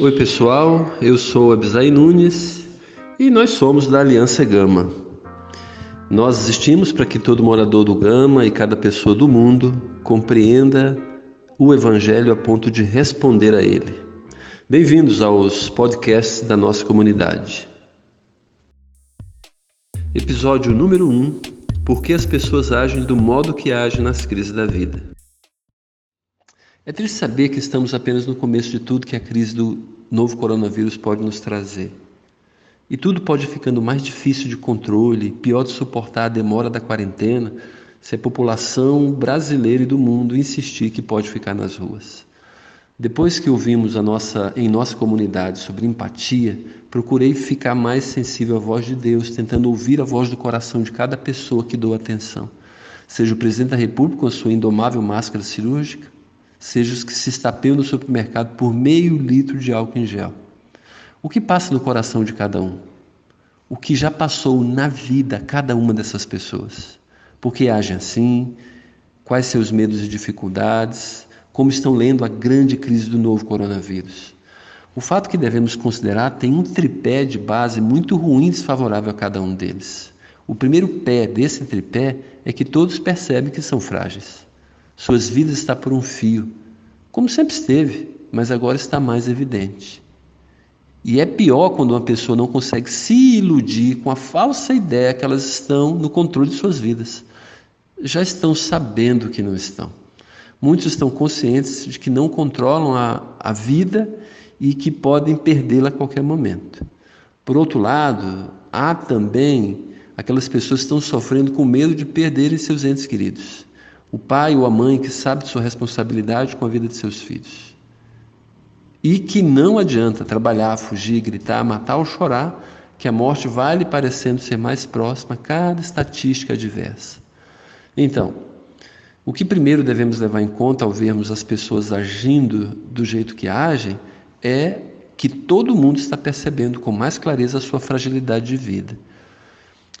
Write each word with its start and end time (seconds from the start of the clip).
Oi 0.00 0.12
pessoal, 0.12 0.96
eu 1.02 1.18
sou 1.18 1.52
Abisai 1.52 1.90
Nunes 1.90 2.64
e 3.18 3.28
nós 3.28 3.50
somos 3.50 3.86
da 3.86 4.00
Aliança 4.00 4.42
Gama. 4.46 4.90
Nós 6.08 6.38
existimos 6.40 6.90
para 6.90 7.04
que 7.04 7.18
todo 7.18 7.42
morador 7.42 7.84
do 7.84 7.94
Gama 7.94 8.46
e 8.46 8.50
cada 8.50 8.74
pessoa 8.74 9.14
do 9.14 9.28
mundo 9.28 10.00
compreenda 10.02 10.96
o 11.58 11.74
Evangelho 11.74 12.32
a 12.32 12.36
ponto 12.36 12.70
de 12.70 12.82
responder 12.82 13.54
a 13.54 13.62
ele. 13.62 13.94
Bem-vindos 14.66 15.20
aos 15.20 15.68
podcasts 15.68 16.48
da 16.48 16.56
nossa 16.56 16.82
comunidade. 16.82 17.68
Episódio 20.14 20.72
número 20.72 21.10
1: 21.10 21.40
Por 21.84 22.00
que 22.00 22.14
as 22.14 22.24
pessoas 22.24 22.72
agem 22.72 23.04
do 23.04 23.14
modo 23.14 23.52
que 23.52 23.70
agem 23.70 24.00
nas 24.00 24.24
crises 24.24 24.52
da 24.52 24.64
vida? 24.64 25.09
É 26.90 26.92
triste 26.92 27.18
saber 27.18 27.50
que 27.50 27.60
estamos 27.60 27.94
apenas 27.94 28.26
no 28.26 28.34
começo 28.34 28.68
de 28.68 28.80
tudo 28.80 29.06
que 29.06 29.14
a 29.14 29.20
crise 29.20 29.54
do 29.54 29.78
novo 30.10 30.36
coronavírus 30.36 30.96
pode 30.96 31.22
nos 31.22 31.38
trazer. 31.38 31.92
E 32.90 32.96
tudo 32.96 33.20
pode 33.20 33.46
ficando 33.46 33.80
mais 33.80 34.02
difícil 34.02 34.48
de 34.48 34.56
controle, 34.56 35.30
pior 35.30 35.62
de 35.62 35.70
suportar 35.70 36.24
a 36.24 36.28
demora 36.28 36.68
da 36.68 36.80
quarentena, 36.80 37.52
se 38.00 38.16
a 38.16 38.18
população 38.18 39.12
brasileira 39.12 39.84
e 39.84 39.86
do 39.86 39.96
mundo 39.96 40.36
insistir 40.36 40.90
que 40.90 41.00
pode 41.00 41.30
ficar 41.30 41.54
nas 41.54 41.76
ruas. 41.76 42.26
Depois 42.98 43.38
que 43.38 43.48
ouvimos 43.48 43.94
a 43.94 44.02
nossa, 44.02 44.52
em 44.56 44.68
nossa 44.68 44.96
comunidade 44.96 45.60
sobre 45.60 45.86
empatia, 45.86 46.58
procurei 46.90 47.34
ficar 47.34 47.76
mais 47.76 48.02
sensível 48.02 48.56
à 48.56 48.58
voz 48.58 48.84
de 48.84 48.96
Deus, 48.96 49.30
tentando 49.30 49.68
ouvir 49.68 50.00
a 50.00 50.04
voz 50.04 50.28
do 50.28 50.36
coração 50.36 50.82
de 50.82 50.90
cada 50.90 51.16
pessoa 51.16 51.62
que 51.62 51.76
dou 51.76 51.94
atenção. 51.94 52.50
Seja 53.06 53.32
o 53.32 53.36
presidente 53.36 53.70
da 53.70 53.76
República 53.76 54.22
com 54.22 54.26
a 54.26 54.30
sua 54.32 54.52
indomável 54.52 55.00
máscara 55.00 55.44
cirúrgica, 55.44 56.18
seja 56.60 56.92
os 56.92 57.02
que 57.02 57.14
se 57.14 57.30
estapeiam 57.30 57.74
no 57.74 57.82
supermercado 57.82 58.54
por 58.54 58.72
meio 58.72 59.16
litro 59.16 59.58
de 59.58 59.72
álcool 59.72 59.98
em 59.98 60.06
gel. 60.06 60.34
O 61.22 61.28
que 61.28 61.40
passa 61.40 61.72
no 61.72 61.80
coração 61.80 62.22
de 62.22 62.34
cada 62.34 62.60
um? 62.60 62.78
O 63.68 63.76
que 63.76 63.96
já 63.96 64.10
passou 64.10 64.62
na 64.62 64.86
vida 64.86 65.40
cada 65.40 65.74
uma 65.74 65.94
dessas 65.94 66.26
pessoas? 66.26 67.00
Por 67.40 67.54
que 67.54 67.70
agem 67.70 67.96
assim? 67.96 68.56
Quais 69.24 69.46
seus 69.46 69.72
medos 69.72 70.04
e 70.04 70.08
dificuldades? 70.08 71.26
Como 71.50 71.70
estão 71.70 71.94
lendo 71.94 72.24
a 72.24 72.28
grande 72.28 72.76
crise 72.76 73.08
do 73.08 73.16
novo 73.16 73.46
coronavírus? 73.46 74.34
O 74.94 75.00
fato 75.00 75.30
que 75.30 75.38
devemos 75.38 75.74
considerar 75.74 76.32
tem 76.32 76.52
um 76.52 76.62
tripé 76.62 77.24
de 77.24 77.38
base 77.38 77.80
muito 77.80 78.16
ruim 78.16 78.48
e 78.48 78.50
desfavorável 78.50 79.10
a 79.10 79.14
cada 79.14 79.40
um 79.40 79.54
deles. 79.54 80.12
O 80.46 80.54
primeiro 80.54 80.88
pé 80.88 81.26
desse 81.26 81.64
tripé 81.64 82.16
é 82.44 82.52
que 82.52 82.64
todos 82.64 82.98
percebem 82.98 83.52
que 83.52 83.62
são 83.62 83.80
frágeis. 83.80 84.49
Suas 85.00 85.30
vidas 85.30 85.56
estão 85.56 85.74
por 85.76 85.94
um 85.94 86.02
fio, 86.02 86.52
como 87.10 87.26
sempre 87.26 87.54
esteve, 87.54 88.14
mas 88.30 88.50
agora 88.50 88.76
está 88.76 89.00
mais 89.00 89.28
evidente. 89.28 90.02
E 91.02 91.18
é 91.18 91.24
pior 91.24 91.70
quando 91.70 91.92
uma 91.92 92.02
pessoa 92.02 92.36
não 92.36 92.46
consegue 92.46 92.92
se 92.92 93.38
iludir 93.38 93.94
com 93.94 94.10
a 94.10 94.14
falsa 94.14 94.74
ideia 94.74 95.14
que 95.14 95.24
elas 95.24 95.42
estão 95.42 95.94
no 95.94 96.10
controle 96.10 96.50
de 96.50 96.56
suas 96.56 96.78
vidas. 96.78 97.24
Já 98.02 98.20
estão 98.20 98.54
sabendo 98.54 99.30
que 99.30 99.40
não 99.40 99.54
estão. 99.54 99.90
Muitos 100.60 100.84
estão 100.84 101.08
conscientes 101.08 101.86
de 101.86 101.98
que 101.98 102.10
não 102.10 102.28
controlam 102.28 102.94
a, 102.94 103.22
a 103.40 103.54
vida 103.54 104.06
e 104.60 104.74
que 104.74 104.90
podem 104.90 105.34
perdê-la 105.34 105.88
a 105.88 105.92
qualquer 105.92 106.22
momento. 106.22 106.86
Por 107.42 107.56
outro 107.56 107.78
lado, 107.78 108.50
há 108.70 108.94
também 108.94 109.82
aquelas 110.14 110.46
pessoas 110.46 110.80
que 110.80 110.84
estão 110.84 111.00
sofrendo 111.00 111.52
com 111.52 111.64
medo 111.64 111.94
de 111.94 112.04
perderem 112.04 112.58
seus 112.58 112.84
entes 112.84 113.06
queridos 113.06 113.69
o 114.12 114.18
pai 114.18 114.56
ou 114.56 114.66
a 114.66 114.70
mãe 114.70 114.98
que 114.98 115.10
sabe 115.10 115.44
de 115.44 115.50
sua 115.50 115.62
responsabilidade 115.62 116.56
com 116.56 116.64
a 116.64 116.68
vida 116.68 116.88
de 116.88 116.96
seus 116.96 117.20
filhos. 117.20 117.76
E 119.02 119.18
que 119.18 119.40
não 119.40 119.78
adianta 119.78 120.24
trabalhar, 120.24 120.76
fugir, 120.76 121.20
gritar, 121.20 121.64
matar 121.64 121.96
ou 121.96 122.04
chorar, 122.04 122.62
que 122.98 123.08
a 123.08 123.12
morte 123.12 123.48
vai 123.48 123.76
lhe 123.76 123.84
parecendo 123.84 124.40
ser 124.40 124.58
mais 124.58 124.84
próxima 124.84 125.34
a 125.34 125.38
cada 125.38 125.80
estatística 125.80 126.52
adversa. 126.52 127.18
Então, 127.96 128.34
o 129.24 129.32
que 129.32 129.44
primeiro 129.44 129.82
devemos 129.82 130.18
levar 130.18 130.42
em 130.42 130.48
conta 130.48 130.84
ao 130.84 130.90
vermos 130.90 131.30
as 131.30 131.42
pessoas 131.42 131.92
agindo 131.92 132.66
do 132.68 133.04
jeito 133.04 133.34
que 133.34 133.48
agem 133.48 133.98
é 134.42 134.80
que 135.16 135.28
todo 135.28 135.76
mundo 135.76 135.98
está 135.98 136.16
percebendo 136.16 136.80
com 136.80 136.90
mais 136.90 137.16
clareza 137.16 137.58
a 137.58 137.60
sua 137.60 137.78
fragilidade 137.78 138.46
de 138.46 138.56
vida. 138.56 138.98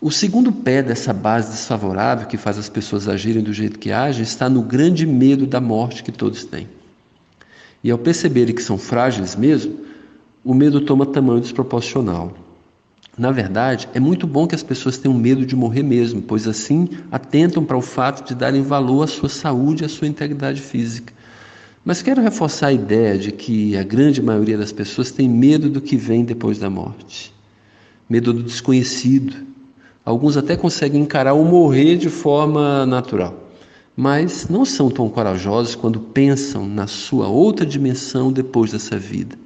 O 0.02 0.10
segundo 0.10 0.50
pé 0.50 0.82
dessa 0.82 1.12
base 1.12 1.50
desfavorável 1.50 2.26
que 2.26 2.38
faz 2.38 2.56
as 2.56 2.70
pessoas 2.70 3.06
agirem 3.06 3.42
do 3.42 3.52
jeito 3.52 3.78
que 3.78 3.92
agem 3.92 4.22
está 4.22 4.48
no 4.48 4.62
grande 4.62 5.04
medo 5.04 5.46
da 5.46 5.60
morte 5.60 6.02
que 6.02 6.10
todos 6.10 6.42
têm. 6.42 6.66
E 7.84 7.90
ao 7.90 7.98
perceberem 7.98 8.54
que 8.54 8.62
são 8.62 8.78
frágeis 8.78 9.36
mesmo, 9.36 9.76
o 10.42 10.54
medo 10.54 10.80
toma 10.80 11.04
tamanho 11.04 11.42
desproporcional. 11.42 12.32
Na 13.18 13.30
verdade, 13.30 13.90
é 13.92 14.00
muito 14.00 14.26
bom 14.26 14.46
que 14.46 14.54
as 14.54 14.62
pessoas 14.62 14.96
tenham 14.96 15.14
medo 15.14 15.44
de 15.44 15.54
morrer 15.54 15.82
mesmo, 15.82 16.22
pois 16.22 16.48
assim 16.48 16.88
atentam 17.12 17.62
para 17.62 17.76
o 17.76 17.82
fato 17.82 18.26
de 18.26 18.34
darem 18.34 18.62
valor 18.62 19.02
à 19.02 19.06
sua 19.06 19.28
saúde 19.28 19.82
e 19.82 19.86
à 19.86 19.88
sua 19.88 20.08
integridade 20.08 20.62
física. 20.62 21.12
Mas 21.84 22.00
quero 22.00 22.22
reforçar 22.22 22.68
a 22.68 22.72
ideia 22.72 23.18
de 23.18 23.32
que 23.32 23.76
a 23.76 23.82
grande 23.82 24.22
maioria 24.22 24.56
das 24.56 24.72
pessoas 24.72 25.10
tem 25.10 25.28
medo 25.28 25.68
do 25.68 25.82
que 25.82 25.96
vem 25.98 26.24
depois 26.24 26.58
da 26.58 26.70
morte. 26.70 27.34
Medo 28.08 28.32
do 28.32 28.42
desconhecido, 28.42 29.49
Alguns 30.04 30.36
até 30.36 30.56
conseguem 30.56 31.02
encarar 31.02 31.34
o 31.34 31.44
morrer 31.44 31.96
de 31.96 32.08
forma 32.08 32.86
natural, 32.86 33.34
mas 33.94 34.48
não 34.48 34.64
são 34.64 34.90
tão 34.90 35.10
corajosos 35.10 35.74
quando 35.74 36.00
pensam 36.00 36.66
na 36.66 36.86
sua 36.86 37.28
outra 37.28 37.66
dimensão 37.66 38.32
depois 38.32 38.72
dessa 38.72 38.98
vida. 38.98 39.36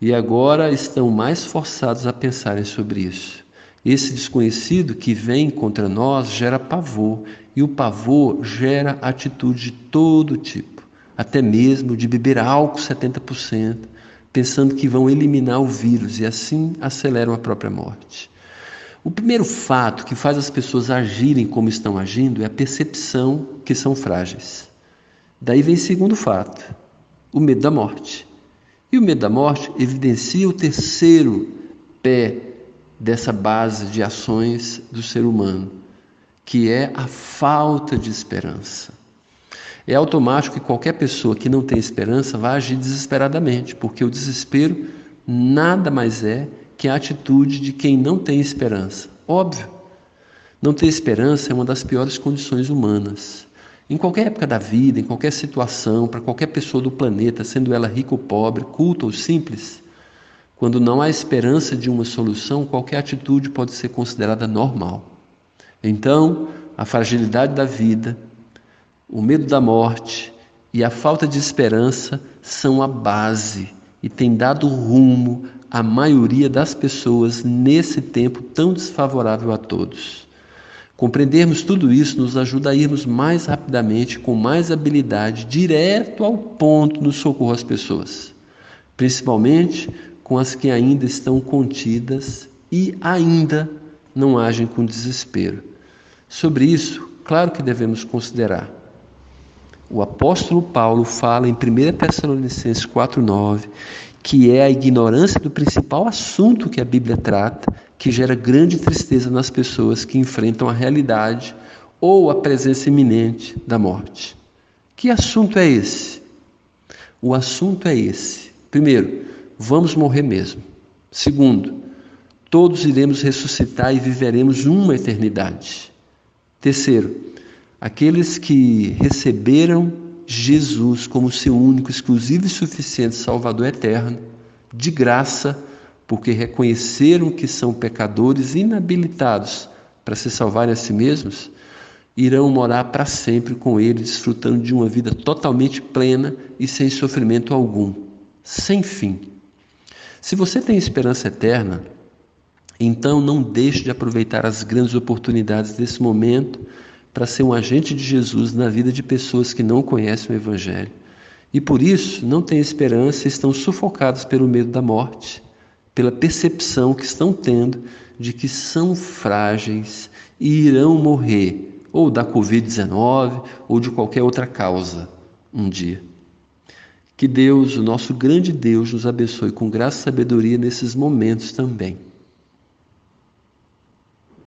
E 0.00 0.14
agora 0.14 0.72
estão 0.72 1.10
mais 1.10 1.44
forçados 1.44 2.06
a 2.06 2.12
pensarem 2.12 2.64
sobre 2.64 3.00
isso. 3.00 3.44
Esse 3.84 4.12
desconhecido 4.12 4.94
que 4.94 5.14
vem 5.14 5.50
contra 5.50 5.88
nós 5.88 6.30
gera 6.30 6.58
pavor, 6.58 7.24
e 7.54 7.62
o 7.62 7.68
pavor 7.68 8.44
gera 8.44 8.98
atitude 9.02 9.70
de 9.70 9.72
todo 9.72 10.36
tipo, 10.36 10.82
até 11.16 11.40
mesmo 11.40 11.96
de 11.96 12.08
beber 12.08 12.38
álcool 12.38 12.80
70%, 12.80 13.76
pensando 14.32 14.74
que 14.74 14.88
vão 14.88 15.08
eliminar 15.08 15.60
o 15.60 15.66
vírus 15.66 16.18
e 16.18 16.26
assim 16.26 16.74
aceleram 16.80 17.32
a 17.32 17.38
própria 17.38 17.70
morte. 17.70 18.30
O 19.06 19.10
primeiro 19.12 19.44
fato 19.44 20.04
que 20.04 20.16
faz 20.16 20.36
as 20.36 20.50
pessoas 20.50 20.90
agirem 20.90 21.46
como 21.46 21.68
estão 21.68 21.96
agindo 21.96 22.42
é 22.42 22.46
a 22.46 22.50
percepção 22.50 23.60
que 23.64 23.72
são 23.72 23.94
frágeis. 23.94 24.68
Daí 25.40 25.62
vem 25.62 25.76
o 25.76 25.78
segundo 25.78 26.16
fato, 26.16 26.74
o 27.32 27.38
medo 27.38 27.60
da 27.60 27.70
morte. 27.70 28.26
E 28.90 28.98
o 28.98 29.00
medo 29.00 29.20
da 29.20 29.30
morte 29.30 29.70
evidencia 29.78 30.48
o 30.48 30.52
terceiro 30.52 31.52
pé 32.02 32.36
dessa 32.98 33.32
base 33.32 33.86
de 33.86 34.02
ações 34.02 34.82
do 34.90 35.04
ser 35.04 35.24
humano, 35.24 35.70
que 36.44 36.68
é 36.68 36.90
a 36.92 37.06
falta 37.06 37.96
de 37.96 38.10
esperança. 38.10 38.92
É 39.86 39.94
automático 39.94 40.58
que 40.58 40.66
qualquer 40.66 40.94
pessoa 40.94 41.36
que 41.36 41.48
não 41.48 41.62
tem 41.62 41.78
esperança 41.78 42.36
vai 42.36 42.56
agir 42.56 42.74
desesperadamente, 42.74 43.72
porque 43.76 44.04
o 44.04 44.10
desespero 44.10 44.88
nada 45.24 45.92
mais 45.92 46.24
é 46.24 46.48
que 46.76 46.88
a 46.88 46.94
atitude 46.94 47.58
de 47.60 47.72
quem 47.72 47.96
não 47.96 48.18
tem 48.18 48.38
esperança. 48.38 49.08
Óbvio, 49.26 49.68
não 50.60 50.72
ter 50.72 50.86
esperança 50.86 51.50
é 51.50 51.54
uma 51.54 51.64
das 51.64 51.82
piores 51.82 52.18
condições 52.18 52.68
humanas. 52.70 53.46
Em 53.88 53.96
qualquer 53.96 54.26
época 54.26 54.46
da 54.46 54.58
vida, 54.58 54.98
em 54.98 55.04
qualquer 55.04 55.32
situação, 55.32 56.08
para 56.08 56.20
qualquer 56.20 56.48
pessoa 56.48 56.82
do 56.82 56.90
planeta, 56.90 57.44
sendo 57.44 57.72
ela 57.72 57.86
rica 57.86 58.14
ou 58.14 58.18
pobre, 58.18 58.64
culta 58.64 59.06
ou 59.06 59.12
simples, 59.12 59.82
quando 60.56 60.80
não 60.80 61.00
há 61.00 61.08
esperança 61.08 61.76
de 61.76 61.88
uma 61.88 62.04
solução, 62.04 62.64
qualquer 62.64 62.96
atitude 62.96 63.50
pode 63.50 63.72
ser 63.72 63.90
considerada 63.90 64.46
normal. 64.46 65.04
Então, 65.84 66.48
a 66.76 66.84
fragilidade 66.84 67.54
da 67.54 67.64
vida, 67.64 68.16
o 69.08 69.22
medo 69.22 69.46
da 69.46 69.60
morte 69.60 70.32
e 70.72 70.82
a 70.82 70.90
falta 70.90 71.26
de 71.26 71.38
esperança 71.38 72.20
são 72.42 72.82
a 72.82 72.88
base 72.88 73.75
e 74.06 74.08
têm 74.08 74.36
dado 74.36 74.68
rumo 74.68 75.46
a 75.68 75.82
maioria 75.82 76.48
das 76.48 76.72
pessoas 76.72 77.42
nesse 77.42 78.00
tempo 78.00 78.40
tão 78.40 78.72
desfavorável 78.72 79.50
a 79.50 79.58
todos. 79.58 80.28
Compreendermos 80.96 81.62
tudo 81.62 81.92
isso 81.92 82.16
nos 82.16 82.36
ajuda 82.36 82.70
a 82.70 82.74
irmos 82.76 83.04
mais 83.04 83.46
rapidamente, 83.46 84.20
com 84.20 84.36
mais 84.36 84.70
habilidade, 84.70 85.44
direto 85.46 86.22
ao 86.22 86.38
ponto 86.38 87.02
no 87.02 87.10
socorro 87.10 87.50
às 87.50 87.64
pessoas, 87.64 88.32
principalmente 88.96 89.90
com 90.22 90.38
as 90.38 90.54
que 90.54 90.70
ainda 90.70 91.04
estão 91.04 91.40
contidas 91.40 92.48
e 92.70 92.94
ainda 93.00 93.68
não 94.14 94.38
agem 94.38 94.68
com 94.68 94.86
desespero. 94.86 95.64
Sobre 96.28 96.64
isso, 96.64 97.10
claro 97.24 97.50
que 97.50 97.60
devemos 97.60 98.04
considerar. 98.04 98.70
O 99.88 100.02
apóstolo 100.02 100.62
Paulo 100.62 101.04
fala 101.04 101.48
em 101.48 101.52
1 101.52 101.56
Tessalonicenses 101.96 102.86
4,9 102.86 103.68
que 104.26 104.50
é 104.50 104.64
a 104.64 104.68
ignorância 104.68 105.38
do 105.38 105.48
principal 105.48 106.08
assunto 106.08 106.68
que 106.68 106.80
a 106.80 106.84
Bíblia 106.84 107.16
trata, 107.16 107.72
que 107.96 108.10
gera 108.10 108.34
grande 108.34 108.76
tristeza 108.76 109.30
nas 109.30 109.50
pessoas 109.50 110.04
que 110.04 110.18
enfrentam 110.18 110.68
a 110.68 110.72
realidade 110.72 111.54
ou 112.00 112.28
a 112.28 112.34
presença 112.34 112.88
iminente 112.88 113.56
da 113.64 113.78
morte. 113.78 114.36
Que 114.96 115.10
assunto 115.10 115.60
é 115.60 115.68
esse? 115.68 116.20
O 117.22 117.34
assunto 117.34 117.86
é 117.86 117.96
esse. 117.96 118.50
Primeiro, 118.68 119.26
vamos 119.56 119.94
morrer 119.94 120.22
mesmo. 120.22 120.60
Segundo, 121.08 121.80
todos 122.50 122.84
iremos 122.84 123.22
ressuscitar 123.22 123.94
e 123.94 124.00
viveremos 124.00 124.66
uma 124.66 124.96
eternidade. 124.96 125.92
Terceiro, 126.60 127.14
aqueles 127.80 128.38
que 128.38 128.96
receberam 129.00 129.92
Jesus 130.26 131.06
como 131.06 131.30
seu 131.30 131.56
único, 131.56 131.90
exclusivo 131.90 132.46
e 132.46 132.50
suficiente 132.50 133.14
Salvador 133.14 133.66
eterno, 133.66 134.18
de 134.74 134.90
graça, 134.90 135.58
porque 136.06 136.32
reconheceram 136.32 137.30
que 137.30 137.46
são 137.46 137.72
pecadores 137.72 138.54
inabilitados 138.54 139.68
para 140.04 140.16
se 140.16 140.30
salvarem 140.30 140.72
a 140.72 140.76
si 140.76 140.92
mesmos, 140.92 141.50
irão 142.16 142.50
morar 142.50 142.84
para 142.84 143.04
sempre 143.04 143.54
com 143.54 143.78
Ele, 143.78 144.02
desfrutando 144.02 144.62
de 144.62 144.72
uma 144.72 144.88
vida 144.88 145.14
totalmente 145.14 145.82
plena 145.82 146.34
e 146.58 146.66
sem 146.66 146.88
sofrimento 146.88 147.52
algum, 147.52 147.92
sem 148.42 148.82
fim. 148.82 149.20
Se 150.20 150.34
você 150.34 150.60
tem 150.60 150.76
esperança 150.76 151.28
eterna, 151.28 151.82
então 152.80 153.20
não 153.20 153.42
deixe 153.42 153.84
de 153.84 153.90
aproveitar 153.90 154.46
as 154.46 154.62
grandes 154.62 154.94
oportunidades 154.94 155.72
desse 155.72 156.02
momento 156.02 156.60
para 157.16 157.26
ser 157.26 157.44
um 157.44 157.54
agente 157.54 157.94
de 157.94 158.04
Jesus 158.04 158.52
na 158.52 158.68
vida 158.68 158.92
de 158.92 159.02
pessoas 159.02 159.54
que 159.54 159.62
não 159.62 159.82
conhecem 159.82 160.36
o 160.36 160.38
Evangelho. 160.38 160.92
E 161.50 161.62
por 161.62 161.80
isso 161.80 162.26
não 162.26 162.42
têm 162.42 162.58
esperança 162.58 163.26
e 163.26 163.28
estão 163.28 163.54
sufocados 163.54 164.22
pelo 164.26 164.46
medo 164.46 164.70
da 164.70 164.82
morte, 164.82 165.42
pela 165.94 166.12
percepção 166.12 166.92
que 166.92 167.06
estão 167.06 167.32
tendo 167.32 167.84
de 168.20 168.34
que 168.34 168.46
são 168.46 168.94
frágeis 168.94 170.10
e 170.38 170.66
irão 170.66 170.94
morrer 170.94 171.80
ou 171.90 172.10
da 172.10 172.22
Covid-19 172.22 173.44
ou 173.66 173.80
de 173.80 173.90
qualquer 173.90 174.22
outra 174.22 174.46
causa 174.46 175.08
um 175.54 175.70
dia. 175.70 176.02
Que 177.16 177.26
Deus, 177.26 177.78
o 177.78 177.82
nosso 177.82 178.12
grande 178.12 178.52
Deus, 178.52 178.92
nos 178.92 179.06
abençoe 179.06 179.52
com 179.52 179.70
graça 179.70 180.00
e 180.00 180.02
sabedoria 180.02 180.58
nesses 180.58 180.94
momentos 180.94 181.50
também. 181.50 181.96